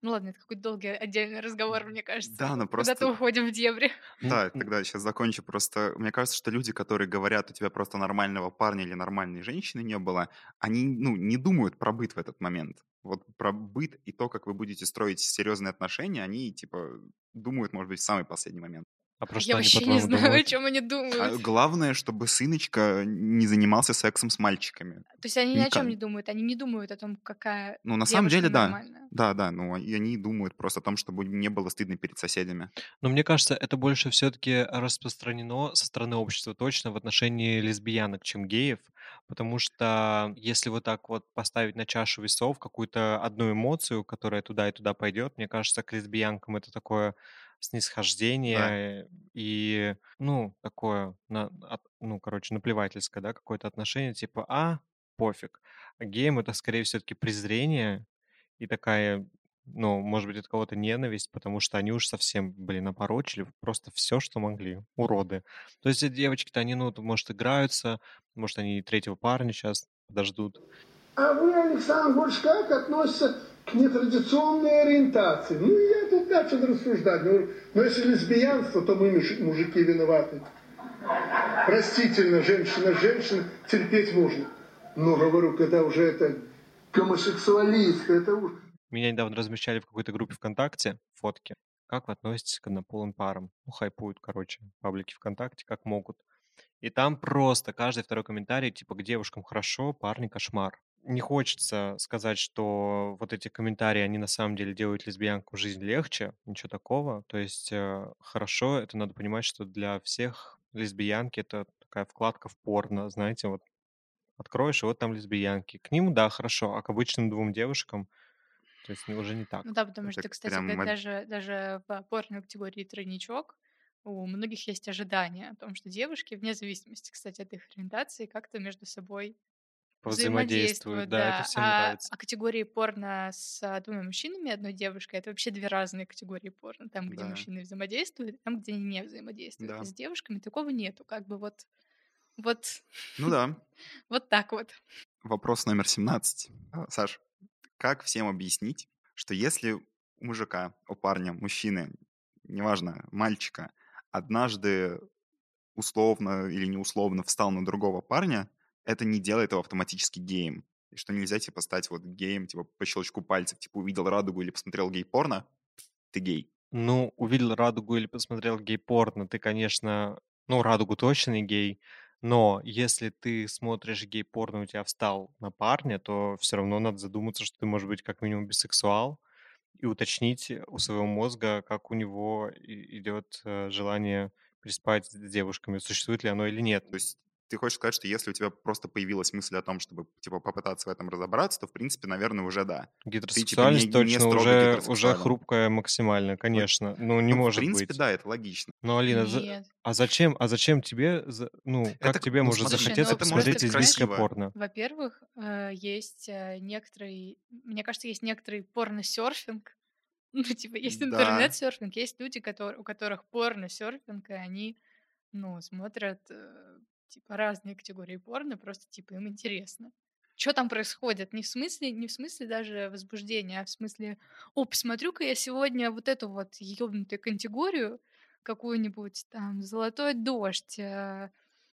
[0.06, 2.38] Ну ладно, это какой-то долгий отдельный разговор, мне кажется.
[2.38, 3.08] Да, но Куда-то просто...
[3.08, 3.92] уходим в дебри.
[4.22, 5.42] Да, тогда сейчас закончу.
[5.42, 9.82] Просто мне кажется, что люди, которые говорят, у тебя просто нормального парня или нормальной женщины
[9.82, 12.86] не было, они ну, не думают про быт в этот момент.
[13.02, 17.02] Вот про быт и то, как вы будете строить серьезные отношения, они типа
[17.34, 18.86] думают, может быть, в самый последний момент.
[19.28, 20.44] А про Я что они, вообще не знаю, о думают?
[20.44, 20.82] чем они
[21.20, 21.36] А думают.
[21.38, 25.04] главное, чтобы сыночка не занимался сексом с мальчиками.
[25.22, 25.90] То есть они ни о чем Никак.
[25.90, 28.66] не думают, они не думают о том, какая Ну, на самом деле, да.
[28.66, 29.10] нормальная.
[29.12, 32.72] Да, да, ну, и они думают просто о том, чтобы не было стыдно перед соседями.
[33.02, 38.48] Но мне кажется, это больше все-таки распространено со стороны общества точно в отношении лесбиянок, чем
[38.48, 38.80] геев,
[39.28, 44.70] потому что если вот так вот поставить на чашу весов какую-то одну эмоцию, которая туда
[44.70, 47.16] и туда пойдет, мне кажется, к лесбиянкам это такое
[47.56, 47.62] Да.
[47.62, 54.80] снисхождение и, ну, такое, на- от- ну, короче, наплевательское, да, какое-то отношение, типа, а,
[55.18, 55.62] пофиг.
[55.98, 58.06] А геям это скорее все-таки презрение
[58.60, 59.26] и такая,
[59.66, 64.20] ну, может быть, от кого-то ненависть, потому что они уж совсем, блин, опорочили просто все,
[64.20, 64.82] что могли.
[64.96, 65.44] Уроды.
[65.82, 68.00] То есть эти девочки-то, они, ну, может, играются,
[68.36, 70.62] может, они третьего парня сейчас подождут.
[71.16, 75.56] А вы, Александр Гурч, как относится к нетрадиционной ориентации?
[75.56, 77.24] Ну, я начал рассуждать.
[77.24, 80.42] Ну, ну, если лесбиянство, то мы, мужи- мужики, виноваты.
[81.66, 84.48] Простительно, женщина, женщина, терпеть можно.
[84.96, 86.38] Но, говорю, когда уже это
[86.94, 88.54] гомосексуалист, это уж...
[88.92, 91.56] Меня недавно размещали в какой-то группе ВКонтакте фотки.
[91.88, 93.52] Как вы относитесь к однополым парам?
[93.66, 96.18] Ну, хайпуют, короче, паблики ВКонтакте, как могут.
[96.82, 100.80] И там просто каждый второй комментарий, типа, к девушкам хорошо, парни кошмар.
[101.08, 106.34] Не хочется сказать, что вот эти комментарии, они на самом деле делают лесбиянкам жизнь легче,
[106.46, 107.24] ничего такого.
[107.28, 112.58] То есть э, хорошо, это надо понимать, что для всех лесбиянки это такая вкладка в
[112.58, 113.62] порно, знаете, вот
[114.38, 115.78] откроешь, и вот там лесбиянки.
[115.80, 118.10] К ним, да, хорошо, а к обычным двум девушкам,
[118.84, 119.66] то есть ну, уже не так.
[119.66, 123.58] Ну да, потому Это что, кстати, прям даже, даже в порной категории тройничок
[124.04, 128.60] у многих есть ожидания о том, что девушки, вне зависимости, кстати, от их ориентации, как-то
[128.60, 129.38] между собой
[130.10, 131.44] взаимодействуют, да, это да.
[131.44, 132.14] всем А, нравится.
[132.14, 136.50] а категории порно с а, двумя мужчинами и одной девушкой это вообще две разные категории
[136.50, 136.90] порно.
[136.90, 137.30] Там, где Да.
[137.30, 139.70] мужчины взаимодействуют, там, где они не взаимодействуют.
[139.72, 139.82] Да.
[139.82, 141.06] А с девушками такого нету.
[141.06, 141.66] Как бы вот,
[142.38, 142.84] вот,
[143.18, 143.58] Ну да.
[144.10, 144.74] вот так вот.
[145.24, 146.52] Вопрос номер 17.
[146.72, 147.20] А, Саш,
[147.78, 149.82] как всем объяснить, что если у
[150.20, 151.92] мужика, у парня, мужчины,
[152.44, 153.72] неважно, мальчика,
[154.12, 155.00] однажды
[155.76, 158.50] условно или неусловно встал на другого парня,
[158.86, 160.64] это не делает его автоматически геем.
[160.92, 164.52] И что нельзя, типа, стать вот геем, типа, по щелчку пальцев, типа, увидел радугу или
[164.52, 165.46] посмотрел гей-порно,
[166.12, 166.50] ты гей.
[166.72, 171.80] Ну, увидел радугу или посмотрел гей-порно, ты, конечно, ну, радугу точно не гей,
[172.22, 177.46] но если ты смотришь гей-порно, у тебя встал на парня, то все равно надо задуматься,
[177.46, 179.20] что ты, может быть, как минимум бисексуал,
[179.80, 184.32] и уточнить у своего мозга, как у него идет э, желание
[184.62, 186.88] переспать с девушками, существует ли оно или нет.
[186.90, 187.18] То есть
[187.48, 190.90] ты хочешь сказать, что если у тебя просто появилась мысль о том, чтобы, типа, попытаться
[190.90, 192.90] в этом разобраться, то, в принципе, наверное, уже да.
[193.06, 196.96] Гетеросексуальность не- не точно уже, уже хрупкая максимально, конечно.
[196.98, 197.98] Ну, не Ну, может В принципе, быть.
[197.98, 198.72] да, это логично.
[198.82, 202.62] Ну, Алина, за- а зачем, а зачем тебе, за- ну, как Это, тебе ну, может
[202.68, 204.52] смотри, захотеться это может посмотреть быть лесбийское порно?
[204.56, 209.78] Во-первых, э, есть э, некоторый, мне кажется, есть некоторый порно-серфинг.
[210.34, 211.06] Ну, типа, есть Да.
[211.06, 214.78] интернет-серфинг, есть люди, которые, у которых порно-серфинг, и они,
[215.32, 216.78] ну, смотрят, э,
[217.10, 219.92] типа, разные категории порно, просто, типа, им интересно.
[220.36, 221.32] Что там происходит?
[221.34, 224.18] Не в смысле, не в смысле даже возбуждения, а в смысле,
[224.54, 228.00] о, посмотрю-ка я сегодня вот эту вот ёбнутую категорию,
[228.44, 231.30] какую-нибудь там «Золотой дождь», э,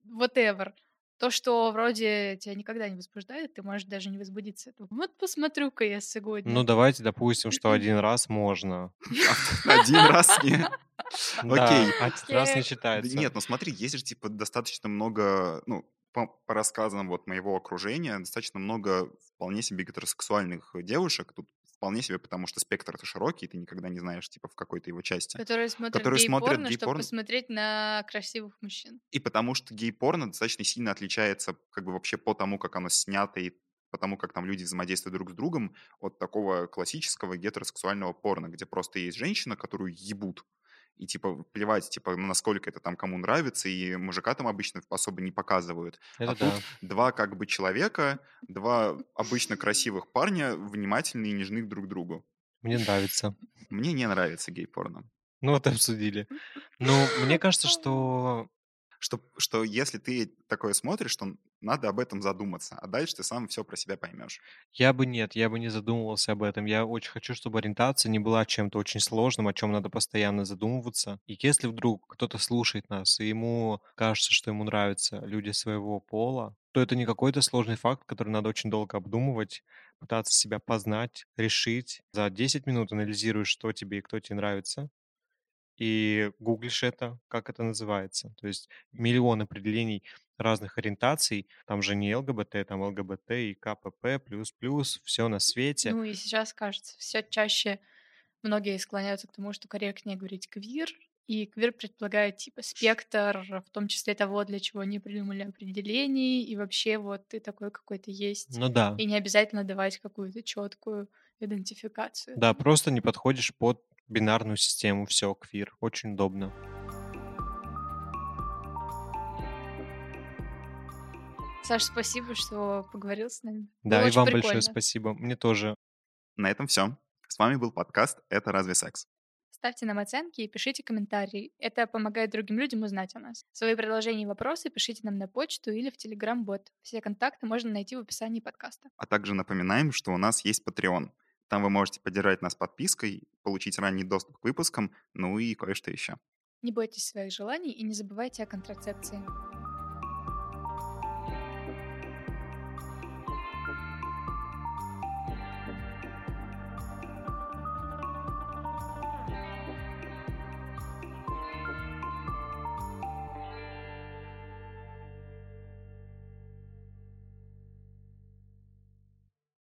[0.08, 0.74] whatever.
[1.18, 4.74] То, что вроде тебя никогда не возбуждает, ты можешь даже не возбудиться.
[4.78, 6.64] Вот посмотрю-ка я Ну, сегодня.
[6.64, 8.92] давайте допустим, что один раз можно.
[9.66, 10.66] Один раз не...
[11.38, 11.92] Окей.
[12.00, 13.18] один раз не считается.
[13.18, 18.18] Нет, ну смотри, есть же, типа, достаточно много, ну, по, по рассказам вот моего окружения,
[18.20, 21.34] достаточно много вполне себе гетеросексуальных девушек.
[21.34, 24.90] Тут вполне себе, потому что спектр это широкий, ты никогда не знаешь, типа, в какой-то
[24.90, 25.38] его части.
[25.38, 27.00] Которые смотрят Которые смотрят гей-порно, чтобы гей-порно.
[27.00, 29.02] посмотреть на красивых мужчин.
[29.12, 33.40] И потому что гей-порно достаточно сильно отличается как бы вообще по тому, как оно снято
[33.40, 33.52] и
[33.92, 38.66] по тому, как там люди взаимодействуют друг с другом, от такого классического гетеросексуального порно, где
[38.66, 40.46] просто есть женщина, которую ебут,
[40.98, 45.32] и типа плевать, типа, насколько это там кому нравится, и мужика там обычно особо не
[45.32, 46.00] показывают.
[46.18, 46.52] Это а да.
[46.52, 52.26] тут два как бы человека, два обычно красивых парня, внимательные и нежны друг к другу.
[52.62, 53.36] Мне нравится.
[53.70, 55.04] Мне не нравится гей-порно.
[55.42, 56.28] Ну, вот обсудили.
[56.80, 56.94] Ну,
[57.24, 58.50] мне кажется, что
[59.00, 61.36] Что, что если ты такое смотришь, то
[61.66, 64.42] надо об этом задуматься, а дальше ты сам все про себя поймешь.
[64.74, 66.66] я бы нет, я бы не задумывался об этом.
[66.66, 71.20] Я очень хочу, чтобы ориентация не была чем-то очень сложным, о чем надо постоянно задумываться.
[71.28, 76.56] И если вдруг кто-то слушает нас, и ему кажется, что ему нравятся люди своего пола,
[76.74, 79.64] то это не какой-то сложный факт, который надо очень долго обдумывать,
[80.00, 82.02] пытаться себя познать, решить.
[82.12, 84.90] За 10 минут анализируешь, что тебе и кто тебе нравится,
[85.78, 88.34] и гуглишь это, как это называется.
[88.38, 90.04] То есть миллион определений
[90.38, 91.48] разных ориентаций.
[91.66, 95.92] Там же не ЛГБТ, там ЛГБТ и КПП, плюс-плюс, все на свете.
[95.92, 97.80] Ну и сейчас, кажется, все чаще
[98.44, 100.90] многие склоняются к тому, что корректнее говорить квир,
[101.28, 106.56] и квир предполагает типа спектр, в том числе того, для чего они придумали определений, и
[106.56, 108.56] вообще вот ты такой какой-то есть.
[108.58, 108.96] Ну да.
[108.98, 111.10] И не обязательно давать какую-то четкую
[111.40, 112.38] идентификацию.
[112.38, 115.76] Да, просто не подходишь под бинарную систему, все, квир.
[115.80, 116.54] Очень удобно.
[121.68, 123.68] Саш, спасибо, что поговорил с нами.
[123.82, 124.44] Да, Было и вам прикольно.
[124.44, 125.16] большое спасибо.
[125.16, 125.74] Мне тоже.
[126.36, 126.96] На этом все.
[127.28, 129.08] С вами был подкаст «Это разве секс?».
[129.50, 131.54] Ставьте нам оценки и пишите комментарии.
[131.58, 133.46] Это помогает другим людям узнать о нас.
[133.52, 136.72] Свои предложения и вопросы пишите нам на почту или в Telegram-бот.
[136.84, 138.90] Все контакты можно найти в описании подкаста.
[138.98, 141.10] А также напоминаем, что у нас есть Patreon.
[141.48, 146.18] Там вы можете поддержать нас подпиской, получить ранний доступ к выпускам, ну и кое-что еще.
[146.62, 149.20] Не бойтесь своих желаний и не забывайте о контрацепции.